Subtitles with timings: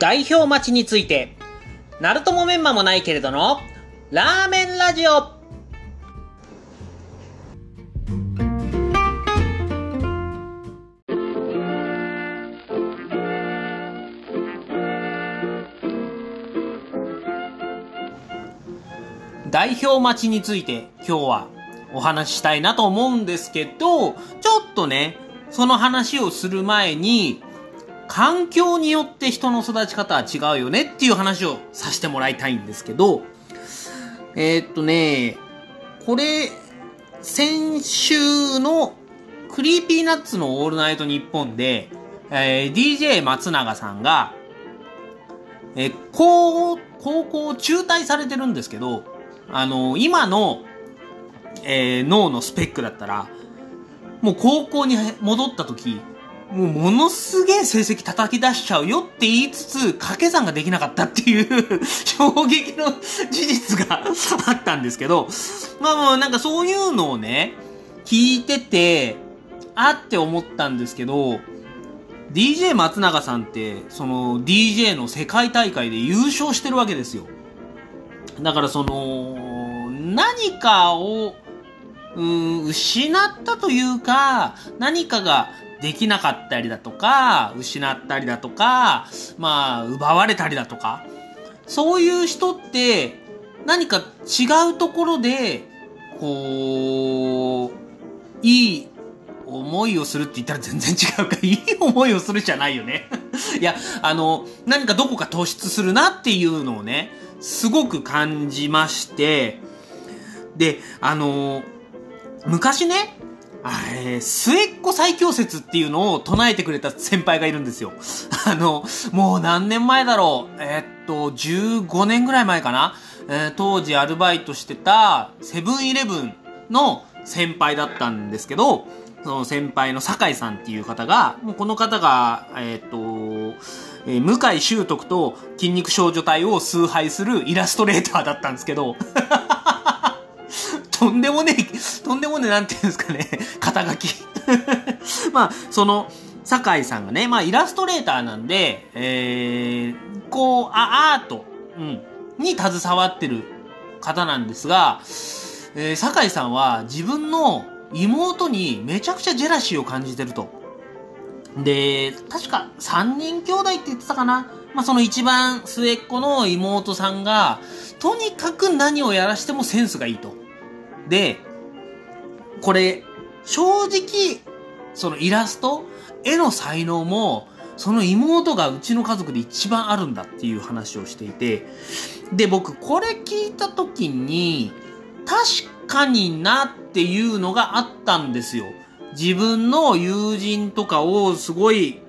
[0.00, 1.36] 代表待ちについて、
[2.00, 3.60] ナルトもメンマもないけれどの、
[4.10, 5.38] ラーメンラジオ。
[19.50, 21.48] 代表待ちについて今日は
[21.92, 24.14] お話ししたいなと思うんですけど、ちょ
[24.62, 25.18] っとね、
[25.50, 27.42] その話をする前に、
[28.10, 33.22] 環境によって人の育ち方は違うよねっていう話をさせてもらいたいんですけど、
[34.34, 35.38] えー、っとね、
[36.04, 36.50] これ、
[37.22, 38.94] 先週の
[39.48, 41.88] Creepy Nuts のオールナイトニッポンで、
[42.32, 44.34] えー、DJ 松永さんが、
[45.76, 49.04] えー、高、高校中退されてるんですけど、
[49.52, 50.64] あのー、今の、
[51.62, 53.28] えー、脳のスペックだったら、
[54.20, 56.00] もう高校に戻った時、
[56.50, 62.86] もうものすげえ成績叩き出しちゃうよって言いつつ、掛け算ができなかったっていう衝撃の
[63.30, 64.02] 事実が
[64.48, 65.28] あったんですけど、
[65.80, 67.54] まあもうなんかそういうのをね、
[68.04, 69.16] 聞いてて、
[69.76, 71.38] あって思ったんですけど、
[72.32, 77.24] DJ 松永さんって、その DJ の世界大会で優勝してるわけですよ。
[78.40, 81.34] だからその、何かを、
[82.16, 89.06] うん、失ったというか、何かができなかったりだとか、失ったりだとか、
[89.38, 91.04] まあ、奪われたりだとか、
[91.66, 93.20] そういう人って、
[93.66, 95.62] 何か違うところで、
[96.18, 98.88] こう、いい
[99.46, 101.36] 思いをするって言ったら全然違うか。
[101.42, 103.08] いい思いをするじゃないよね。
[103.58, 109.58] いや、あの、何かどこか突出するなっていうのをね、すごく感じまして、
[110.56, 111.62] で、あの、
[112.46, 113.16] 昔ね、
[113.94, 117.92] えー、末っ子最強説っていうのを唱えてくれた先輩がいるんですよ。
[118.46, 120.62] あの、もう何年前だろう。
[120.62, 122.94] え、っと、15年ぐらい前かな。
[123.28, 126.34] えー、当時アルバイトしてたセブンイレブン
[126.70, 128.86] の先輩だったんですけど、
[129.22, 132.96] その先輩の酒井さんっていう方が、もうこの方が、えっと、
[134.06, 138.96] えー、向井修徳と筋肉少女隊を崇拝するイラストレーターだったんですけど、
[141.00, 143.26] とんでもねえ、とんでもねえ、なんていうんですかね、
[143.58, 144.14] 肩書き
[145.32, 146.12] まあ、その、
[146.44, 151.46] 酒井さんがね、まあ、イラストレーターなんで、えー、こう、あ、アート、
[151.78, 152.02] うん、
[152.38, 153.44] に携わってる
[154.02, 155.00] 方なんですが、
[155.74, 160.50] えー、酒井さんは自分の妹にめちゃくちゃジェラシーを感じてると。
[161.56, 164.52] で、確か3人兄弟って言ってたかな。
[164.74, 167.58] まあ、その一番末っ子の妹さんが、
[168.00, 170.39] とにかく何をやらしてもセンスがいいと。
[171.10, 171.38] で、
[172.62, 173.02] これ、
[173.44, 174.40] 正直、
[174.94, 175.84] そのイラスト、
[176.24, 181.66] 絵の才能も、その妹がうちの家族で一番あるんだっていう話をしていて、
[182.32, 184.70] で、僕、これ聞いた時に、
[185.26, 188.66] 確かになっていうのがあったんですよ。
[189.12, 192.00] 自分の友人とかをすごい、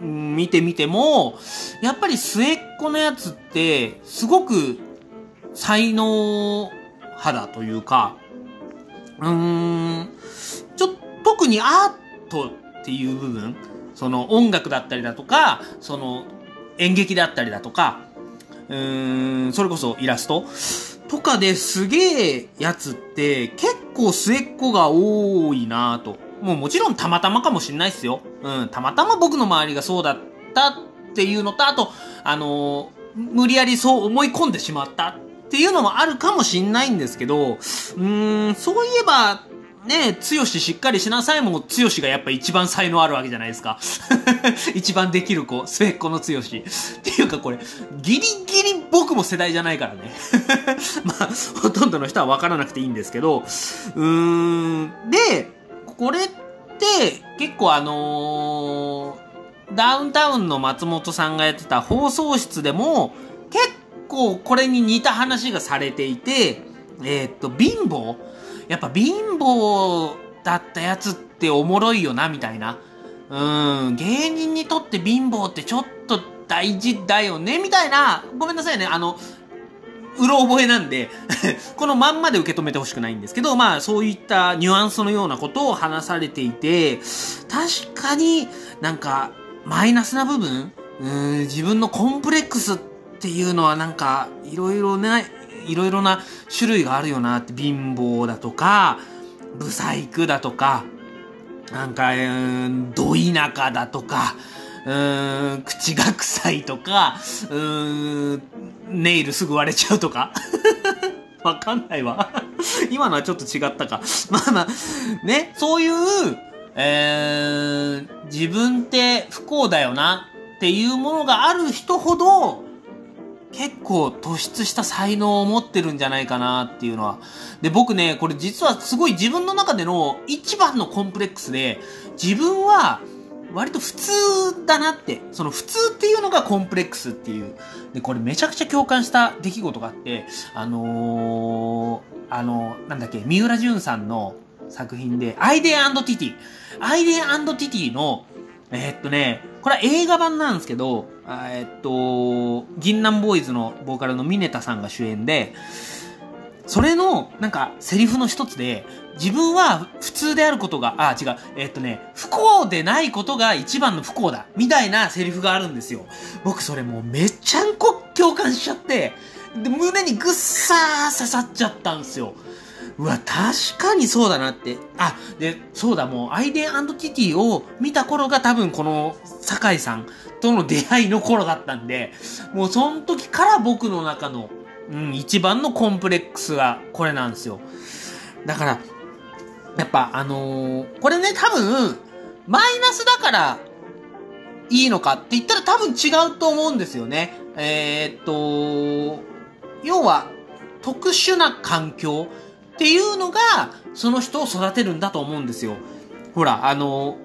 [0.00, 1.38] 見てみても、
[1.82, 4.78] やっぱり末っ子のやつって、すごく
[5.52, 6.70] 才能
[7.16, 8.16] 肌というか、
[9.20, 10.08] うーん、
[10.76, 10.88] ちょ、
[11.24, 12.50] 特にアート
[12.80, 13.56] っていう部分、
[13.94, 16.24] その音楽だったりだとか、その
[16.78, 18.00] 演劇だったりだとか、
[18.68, 20.44] うーん、それこそイラスト
[21.08, 26.18] とかですげえやつって結構末っ子が多いなぁと。
[26.42, 28.20] もうもちろんたまたまかもしんないっすよ。
[28.42, 30.18] うん、たまたま僕の周りがそうだっ
[30.54, 30.74] たっ
[31.14, 31.90] ていうのと、あと、
[32.24, 35.14] あのー、無理やりそう思い込んでしまったっ
[35.46, 39.42] っていうのもあるかもしんないんですけど、うーん、そういえば、
[39.86, 43.78] ね、強ししっかりしなさいも強しがやっぱ一番才能あるわけじゃないですか。
[44.74, 46.64] 一番できる子、末っ子の強し。
[46.98, 47.58] っていうかこれ、
[48.02, 50.12] ギリギリ僕も世代じゃないからね。
[51.04, 51.28] まあ、
[51.62, 55.52] ほとんどの人は分からなくていいんですけど、うーん、で、
[55.96, 56.28] これっ
[56.78, 63.14] て結構あのー、ダウンタウンの松本さんがやってた放送室でも
[63.50, 66.62] 結構これに似た話がされていて、
[67.04, 68.16] えー、っと、貧乏？
[68.68, 72.78] やっぱ貧乏だったやつっておもろいよな、みたいな。
[73.28, 78.24] うん、芸人にとって貧乏ってちょっと大事だよね、みたいな。
[78.38, 79.18] ごめんなさいね、あの、
[80.18, 81.10] うろ覚えなんで
[81.76, 87.00] このまんまで受け止めてほしくないんですけど、まあそういったニュアンスのようなことを話されていて、
[87.48, 88.48] 確かに
[88.80, 89.32] なんか
[89.64, 92.76] マイナスな部分、うん自分のコンプレックスっ
[93.16, 95.24] っていうのはなんかいろいろね、
[95.66, 96.20] いろいろな
[96.56, 98.98] 種類があるよなって、貧乏だとか、
[99.58, 100.84] ブサイクだとか、
[101.72, 104.34] なんか、うん、ど田舎だとか、
[104.84, 108.42] うーん、口が臭いとか、うーん、
[108.90, 110.32] ネイルすぐ割れちゃうとか。
[111.42, 112.30] わかんないわ。
[112.90, 114.00] 今のはちょっと違ったか。
[114.30, 116.38] まあまあ、ね、そういう、
[116.74, 122.65] えー、自分って不幸だよなっていうものがある人ほど、
[123.52, 127.18] 結構突出した才能を持ってるんじゃないかなっていうのは。
[127.62, 131.80] で、僕ね、これ実はすごい自分の中での一番のコンプレックスで、
[132.20, 133.00] 自分は
[133.54, 137.54] 割と普通だなって、その普通っていうのがコンプレックスっていう。
[137.94, 144.34] で、これめちゃくちゃ共感した出来事があって、あのー、あのー、なんだっけ、三浦淳さんの
[144.68, 146.34] 作品で、アイデン＆ティティ。
[146.80, 148.26] アイデン＆ティティの、
[148.70, 155.54] えー、っとね、これは映画版なんですけど、えっと、銀杏ボーイズのボーカルのミネタさんが主演で、
[156.68, 166.06] それの、なんか、セリフの一つで、自分は普通であることが、あ、違う、えっとね、不幸でないことが一番の不幸だ、みたいなセリフがあるんですよ。
[166.44, 169.14] 僕それもうめちゃんこ共感しちゃって、
[169.60, 172.34] で、胸にぐっさー刺さっちゃったんですよ。
[172.98, 174.78] うわ、確かにそうだなって。
[174.96, 180.06] あ、で、そうだ、もう、アイデンティティを見た頃が多分この、酒井さん
[180.40, 182.12] との出会いの頃だったんで、
[182.54, 184.48] もうその時から僕の中の、
[184.90, 187.60] うん、一番のコンプレックスがこれなんですよ。
[188.46, 188.78] だから、
[189.76, 191.98] やっぱあのー、これね、多分、
[192.46, 193.58] マイナスだから
[194.70, 197.38] いいのかって言ったら多分違うと思うんですよね。
[197.56, 199.22] えー、っと、
[199.82, 200.28] 要は、
[200.82, 202.28] 特殊な環境
[202.76, 203.40] っていうのが、
[203.94, 205.76] その人を育てるんだと思うんですよ。
[206.34, 207.16] ほら、あの、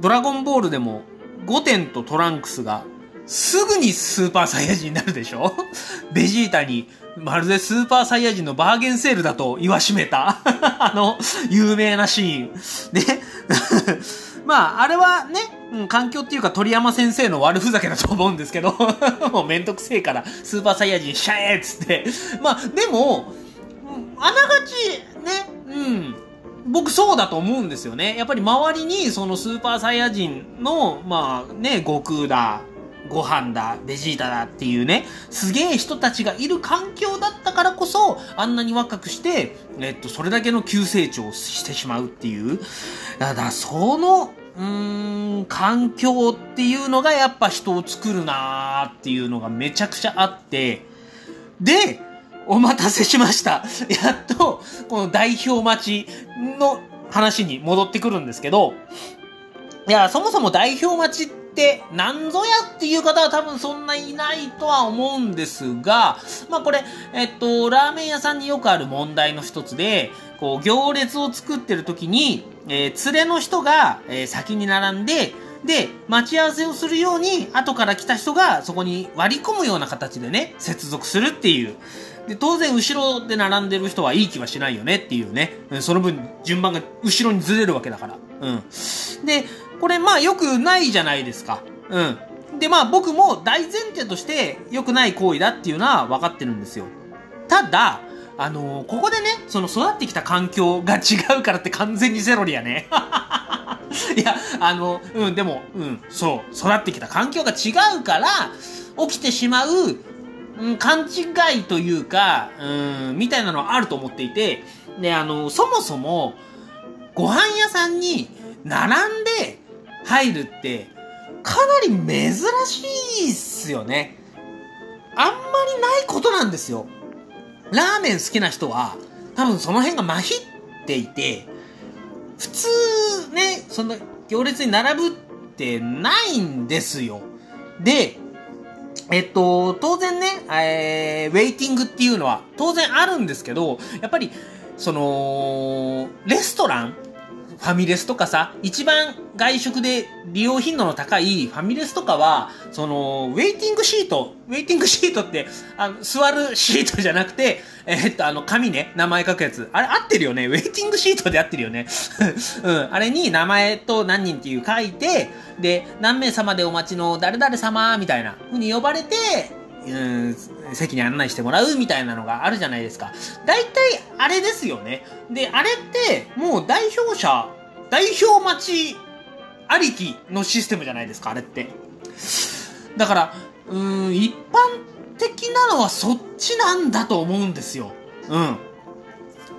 [0.00, 1.02] ドラゴンボールでも、
[1.44, 2.84] ゴテンとトランクスが、
[3.26, 5.52] すぐにスーパーサイヤ人になるでしょ？
[6.12, 11.18] ベジータに、まるでスーパーサイヤ人のバーゲンセールだと言わしめた あの、
[11.50, 12.52] 有名なシーン。
[12.92, 13.22] ね。
[14.46, 15.40] まあ、あれはね、
[15.72, 18.76] うん、環境っていうか鳥山先生の悪ふざけだと思うんですけど
[19.32, 22.04] もうめんどくせえから、スーパーサイヤ人シャーっつって。
[22.42, 23.32] まあ、でも、
[24.22, 24.74] あながち、
[25.24, 26.14] ね、うん。
[26.72, 28.16] 僕そうだと思うんですよね。
[28.16, 32.60] やっぱり周りにそのスーパーサイヤ人の、まあね、悟空だ、
[33.08, 42.60] ご飯だ、ベジータだっていうね、すげえ人たちがいる環境だったからこそ、あんなに若くして、えっと、それだけの急成長をしてしまうっていう。
[43.18, 50.86] だから、その、うーん、環境っていうのがやっぱ人を作るなーっていうのがめちゃくちゃあって、
[51.60, 52.00] で、
[52.46, 53.64] お待たせしました。
[54.02, 56.06] やっと、この代表待ち
[56.58, 56.80] の
[57.10, 58.74] 話に戻ってくるんですけど、
[59.88, 66.18] いや、そもそも代表待ちって何ぞやっていう方は多分そんないないとは思うんですが、
[66.48, 75.32] まあこれ、えっと、ラーメン屋さんによくある問題の一つで、こう、行列を作ってる時に、えー、連れの人が、えー、先に並んで、
[75.64, 81.76] で、待ち合わせをするように、後から来た人がそこに割り込むような形でね、接続するっていう。
[82.28, 85.58] で、当然後ろで並んでる人はいい気はしないよねっていうね。
[85.80, 88.18] その分順番が後ろにずれるわけだから。
[88.40, 88.62] うん。
[89.26, 89.44] で、
[89.80, 91.62] これまあ良くないじゃないですか。
[91.88, 92.18] うん。
[92.58, 96.86] でまあ僕も大前提として良くない行為だっていうのは分かってるんですよ。
[97.48, 98.00] ただ、
[98.38, 102.88] あのー、ここでね、その育ってきた環境が違うからって完全にセロリやね。
[104.16, 108.28] いや、あの、うん、でも、うん、そう、育ってきた環境が違うから、
[109.06, 109.96] 起きてしまう、
[110.58, 114.62] うん、勘違いというか、うん、みたいなのはあると思っていて、
[115.00, 116.34] で、あの、そもそも、
[117.14, 118.28] ご飯屋さんに
[118.64, 119.58] 並んで
[120.04, 120.88] 入るって、
[121.42, 122.32] かなり珍
[122.66, 124.16] しいっすよね。
[125.16, 125.34] あんま
[125.74, 126.86] りないことなんですよ。
[127.72, 128.96] ラーメン好きな人は、
[129.34, 131.46] 多分その辺がまひっていて、
[132.38, 132.68] 普通
[133.34, 133.96] ね、その
[134.28, 135.10] 行列に並ぶっ
[135.56, 137.20] てないんですよ。
[137.80, 138.18] で、
[139.10, 144.30] えっと、当然ね、えー、ウェイティングっていうのは当然あるんですけど、やっぱり、
[144.76, 146.96] その、レストラン
[147.62, 159.68] ファミレスとかさ、一番外食で利用頻度の高いファミレスとかは、その、ウェイティングシート、ウェイティングシートって、あの、座るシートじゃなくて、えー、っと、あの、紙ね、名前書くやつ。
[159.72, 161.86] あれ、合ってるよねウェイティングシートで合ってるよね
[162.64, 162.88] うん。
[162.92, 169.94] あれに名前と何人っていう書いて、で、何名様でお待ちの誰々様みたいな風に呼ばれて、う
[170.30, 170.36] ん、
[170.74, 173.12] 席に案内してもらうみたいなのがあるじゃないですか。
[173.46, 175.04] 大体あれですよね。
[175.30, 177.48] で、あれってもう代表者、
[177.90, 178.96] 代表待ち
[179.68, 181.68] ありきのシステムじゃないですか、あれって。
[182.96, 183.34] だから、
[183.68, 184.82] うん、一般
[185.18, 187.92] 的なのはそっちなんだと思うんですよ。
[188.28, 188.56] うん。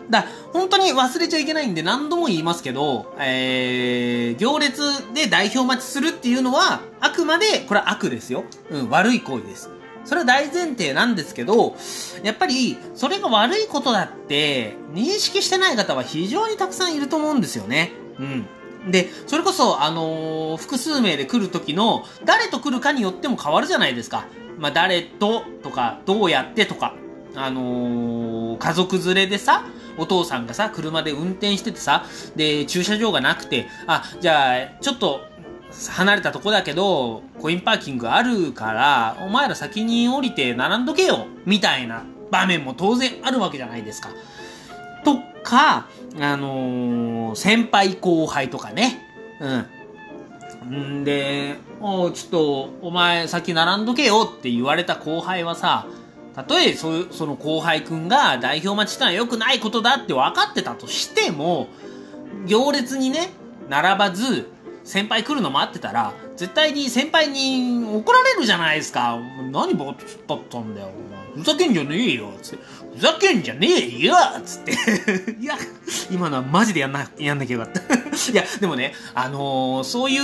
[0.10, 4.82] だ本当に忘れちゃいけないんで何度も言いますけど、えー、行列
[5.14, 8.44] で代表待ちするっていうのは、あくまで、これは悪ですよ。
[8.70, 9.70] うん、悪い行為です。
[10.06, 11.76] それは大前提なんですけど、
[12.24, 17.92] やっぱり、それが悪いことだって、認識してない方は非常にたくさんいると思うんですよね。
[18.20, 18.92] うん。
[18.92, 24.26] で、それこそ、あのー、複数名で来る時の、誰と来るかによっても変わるじゃないですか。
[24.60, 26.94] まあ、誰と、とか、どうやってとか、
[27.36, 29.66] あのー、家族連れでさ、
[29.98, 32.06] お父さんがさ、車で運転しててさ、
[32.36, 35.22] で、駐車場がなくて、あ、じゃあ、ちょっと、
[35.92, 44.10] 離れたとこだけど、コインパーキングあるから、お前ら先に降りて並んどけよ、みたいな場面も当然あるわけじゃないですか。
[45.04, 45.88] とか、
[46.20, 49.00] あのー、先輩後輩とかね。
[49.40, 51.02] うん。
[51.02, 55.88] んで、おちょっと、お前先並んどけよって言われた後輩はさ、
[56.36, 61.68] たとえそその後輩くんが代表待ちしたのは良くないことだって分かってたとしても、
[62.48, 63.30] 行列にね、
[63.70, 64.50] 並ばず、
[64.84, 69.18] 先輩来るの待ってたら、絶対に先輩に怒られるじゃないですか。
[69.52, 70.90] 何ぼーっと突っ立ったんだよ。
[71.36, 72.32] ふざけんじゃねえよ。
[72.42, 72.64] つって。
[72.96, 74.72] ふざけんじゃねえよつって。
[75.40, 75.56] いや、
[76.12, 77.82] 今のはマジでやんな、やんなきゃよかった。
[78.32, 80.22] いや、でもね、あのー、そういう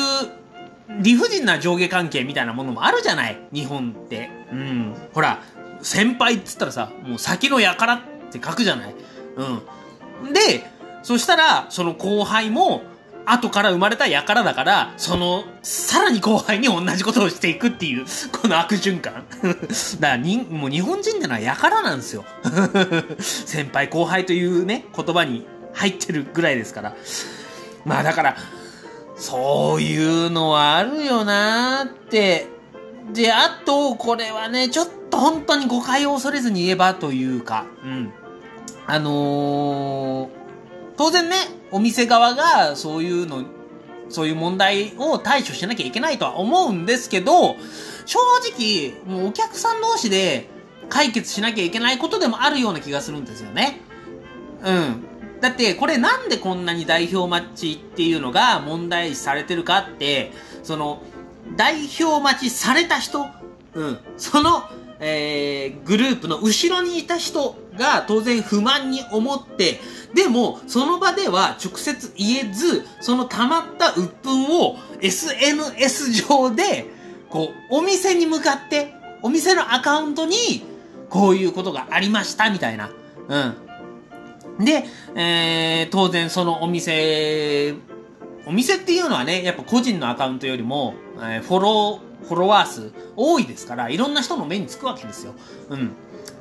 [0.99, 4.29] 理不尽な上下関係みたいなものもあるじゃない日本って。
[4.51, 4.95] うん。
[5.13, 5.39] ほら、
[5.81, 8.01] 先輩っつったらさ、もう先のやからっ
[8.31, 8.95] て書くじゃない
[10.23, 10.33] うん。
[10.33, 10.69] で、
[11.01, 12.83] そしたら、その後輩も、
[13.25, 19.25] 後から生まれた輩だから、その、さらに後輩に同じことをしていくっていう、この悪循環。
[19.43, 19.57] だか
[20.01, 22.25] らに、もう日本人ってのは輩なんですよ。
[23.19, 26.95] 先輩後輩というね、言葉に入ってるぐらいですから。
[27.85, 28.37] まあだから、
[29.15, 32.47] そういうのはあるよなーって。
[33.13, 38.13] で、あと、これはね、ちょっと本当に誤解を恐れずに言えばというか、うん。
[38.87, 40.38] あのー、
[40.99, 41.37] 当然ね、
[41.71, 43.45] お店側がそういうの、
[44.09, 47.55] そういう問題を対処しなきゃいけないとは思うんですけど、
[48.05, 48.19] 正
[48.51, 50.49] 直、もうお客さん同士で
[50.89, 53.79] 解決しなきゃいけないことでもあるような気がするんですよね。
[54.61, 55.05] うん。
[55.39, 61.01] だって、これなんでこんなに代表マッチっていうのが問題視されてるかって、その、
[61.55, 63.25] 代表待ちされた人、
[63.73, 64.63] うん、その、
[64.99, 69.79] えー、グループの後ろにいた人が当然不満に思って、
[70.13, 76.85] でも、その場では直接言えず、その溜まった鬱憤を SNS 上で、
[77.29, 78.93] こう、お店に向かって、
[79.23, 80.35] お店のアカウントに、
[81.09, 82.91] こういうことがありました、みたいな。
[83.27, 84.65] うん。
[84.65, 84.83] で、
[85.15, 87.73] えー、当然そのお店、
[88.45, 95.33] お店っていうのはね、やっぱ個人のアカウントよりも、えー、フォロー、フォロワー数多いですから、いろんな人の目につくわけですよ。
[95.69, 95.91] うん。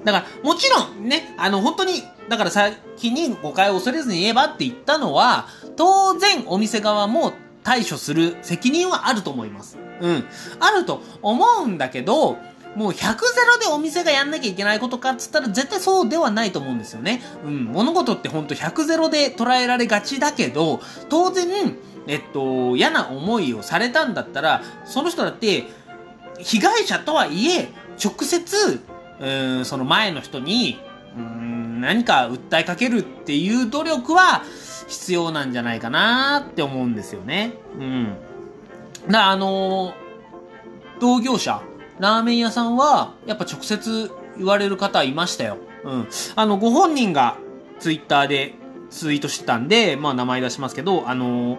[0.05, 9.79] だから、もちろんね、あの、本当に、だから先に誤解を恐れずに言えばって言ったのは、当然お店側も対処する責任はあると思います。
[10.01, 10.25] うん。
[10.61, 12.39] あると思うんだけど、
[12.77, 17.23] もう100ゼロでお店がやんなきゃいけないことかっつったら絶対そうではないと思うんですよね。
[17.45, 17.65] うん。
[17.65, 21.77] 物事ってほんと100ゼロで捉えられがちだけど、当然、
[22.07, 25.65] えっと、嫌な思いをされたんだったら、その人だって、
[26.39, 27.69] 被害者とはいえ、
[28.03, 28.81] 直接、
[29.21, 30.79] うん、その前の人に、
[31.17, 34.43] うん、何か訴えかけるっていう努力は
[34.87, 37.53] 必要なんじゃないかなって思うんですよね。
[37.79, 38.17] うん。
[39.11, 39.95] だあの、
[41.01, 41.63] 同業者、
[41.99, 45.57] ラーメン屋さんは、やっぱ直接言われる方いましたよ。
[45.85, 46.09] うん。
[46.37, 47.37] あの、ご本人が
[47.81, 48.55] ツイッターで
[48.91, 51.59] ツイートしてたんで、まあ名前出しますけど、あの、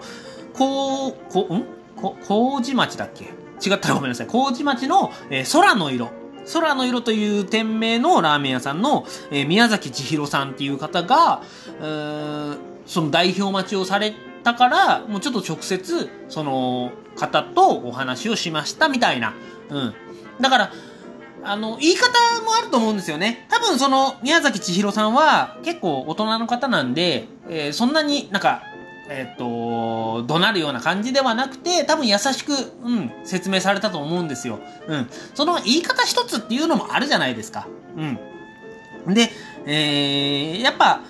[0.54, 1.66] こう、こ、ん？
[1.96, 3.26] こ、麹町だっけ？
[3.66, 4.28] 違ったらごめんなさい。
[4.28, 6.12] 麹町の、えー、空の色。
[6.52, 11.44] 空の色という店名のラーメン屋さんの、えー、宮崎千尋さんっていう方が、
[11.80, 14.14] えー、その代表待ちをされ
[14.44, 19.34] たから、もうちょっと直接、その方とお話をしましたみたいな。
[19.70, 19.94] うん。
[20.42, 20.74] だから、
[21.44, 22.10] あの、言い方
[22.44, 23.48] もあると思うんですよね。
[23.50, 28.64] 多分その、宮崎千尋さんは結構大人の方なんで、えー、そんなになんか、
[29.12, 34.60] えっ、と、怒鳴るような感じではなくて、多分優しく、うん、説明されたと思うんですよ。
[34.88, 35.10] うん。
[35.34, 37.68] その言い方一つっていうのもあるじゃないですか。
[37.98, 39.14] うん。
[39.14, 39.32] で、
[39.66, 41.02] えー、やっぱ、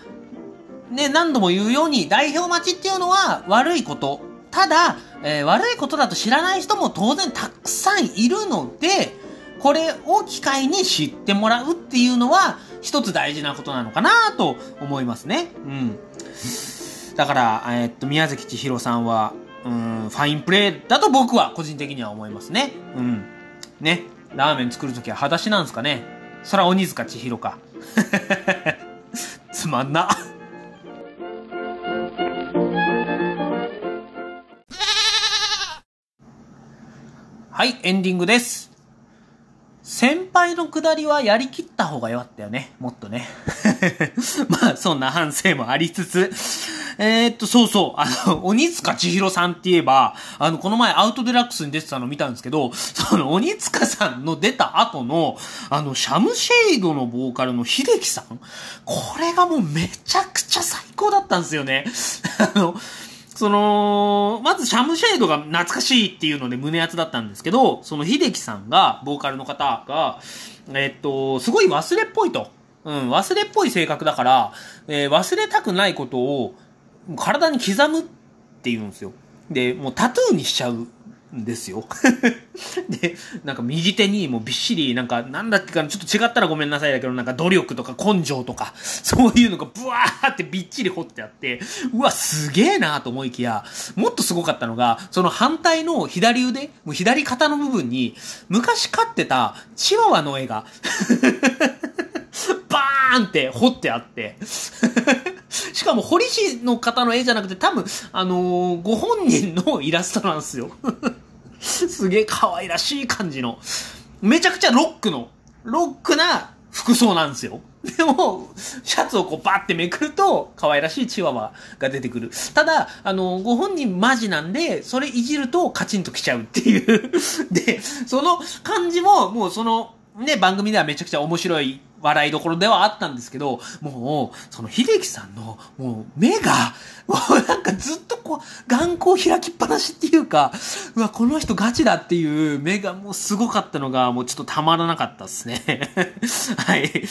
[0.89, 4.21] ね、何度も言うように、代表待ちっていうのは悪いこと。
[4.49, 9.13] ただ、えー、悪いことだと知らない人も当然たくさんいるので、
[9.59, 15.51] これを機会に知ってもらうっていうのは、一つ大事なことなのかなと思いますね。
[15.65, 15.99] うん。
[17.19, 19.33] だから、えっと、宮崎千尋さんは、
[19.65, 22.71] うん、ファインプレーだと僕は個人的には思いますね。
[22.95, 23.25] うん。
[23.81, 24.03] ね。
[24.37, 26.01] ラーメン作るときは裸足なんですかね。
[26.43, 27.57] そら鬼塚千尋か。
[29.51, 30.07] つまんな。
[37.51, 38.71] はい、エンディングです。
[39.83, 42.71] 先輩のくだりはやりきった方がよかったよね。
[42.79, 43.27] もっとね。
[44.47, 46.31] まあ、そんな反省もありつつ
[47.01, 55.37] えー、っと、そうそう、あの、 鬼塚千尋さんって言えば、あの、この前アウトデラックスに出てたの見たんですけど、 その鬼塚さんの出た後の、
[55.69, 58.39] あの、シャムシェイドのボーカルの秀樹さん
[58.83, 61.85] これがもうめちゃくちゃ最高だったんですよね。
[62.53, 62.75] あの、
[63.33, 70.19] その、まずシャムシェードが懐かしいっていうので胸熱だったんですけど、その秀樹さんが、ボーカルの方が、
[70.73, 72.51] えっと、すごい忘れっぽいと。
[72.83, 74.51] うん、忘れっぽい性格だから、
[74.89, 76.55] えー忘れたくないことを
[77.15, 78.03] 体に刻むっ
[78.61, 79.11] て言うんですよ。
[79.49, 81.85] で、もうタトゥーにしちゃうんですよ。
[82.89, 91.59] で、なんか右手にもうびっしり、なんかなんだっけかな、ちょっと違ったらごめんなさいだけど、なんか努力とか根性とか、 そういうのがブワーってびっちり彫ってあって、
[91.93, 93.63] うわ、すげえなと思いきや、
[93.95, 98.15] もっとすごかったのが、その反対の左腕、もう左肩の部分に、
[98.47, 100.65] 昔飼ってたチワワの絵が、
[102.69, 104.37] バーンって彫ってあって、
[105.73, 110.71] しかも彫り師の方の絵じゃなくて多分、あのーご本人のイラストなんですよ。
[111.59, 113.59] すげえ可愛らしい感じの。
[114.21, 115.29] めちゃくちゃロックの、
[115.63, 117.61] ロックな服装なんですよ。
[117.83, 118.49] でも、
[118.83, 122.29] シャツをこうバーってめくると、可愛らしいチワワが出てくる。
[122.53, 127.11] ただ、あの、ご本人マジなんで、それいじるとカチンときちゃうっていう。
[127.51, 136.73] で、その感じも、もうその、ね、番組ではめちゃくちゃ面白い笑いどころではあったんですけど、もう、その秀樹さんの、もう目が、
[137.07, 140.51] もうなんかずっとこう、眼光開きっぱなしっていうか、
[140.95, 145.91] うわ、この人ガチだっていう目がもうすごかったのが、もうちょっとたまらなかったですね。
[146.57, 147.03] はい。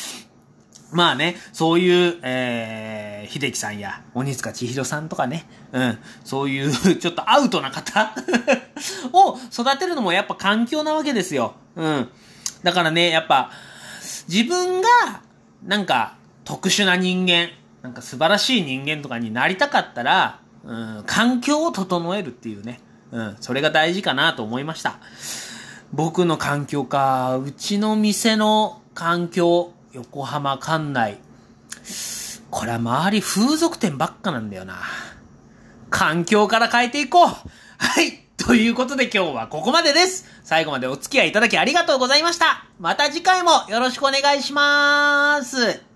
[0.91, 8.15] まあね、そういう、えー、秀樹さんや、鬼塚千尋さんとかね、うん、そういう、ちょっとアウトな方
[9.13, 11.55] を育てるのもやっぱ環境なわけですよ。
[11.77, 12.09] うん。
[12.63, 13.51] だからね、やっぱ、
[14.29, 14.89] 自分が、
[15.65, 17.51] なんか、特殊な人間、
[17.83, 22.81] なんか素晴らしい人間とかになりたかったら、うん、環境を整えるっていうね、
[23.13, 24.99] うん、それが大事かなと思いました。
[25.93, 31.19] 僕の環境か、うちの店の環境、横浜管内。
[32.51, 34.81] これは周り風俗店ばっかなんだよな。
[35.91, 40.25] 環境から変えていこうはいということで今日はここまでです。
[40.43, 42.65] 最後までお付き合いいただきありがとうございました。
[42.79, 45.88] また次回もよろしくお願いします。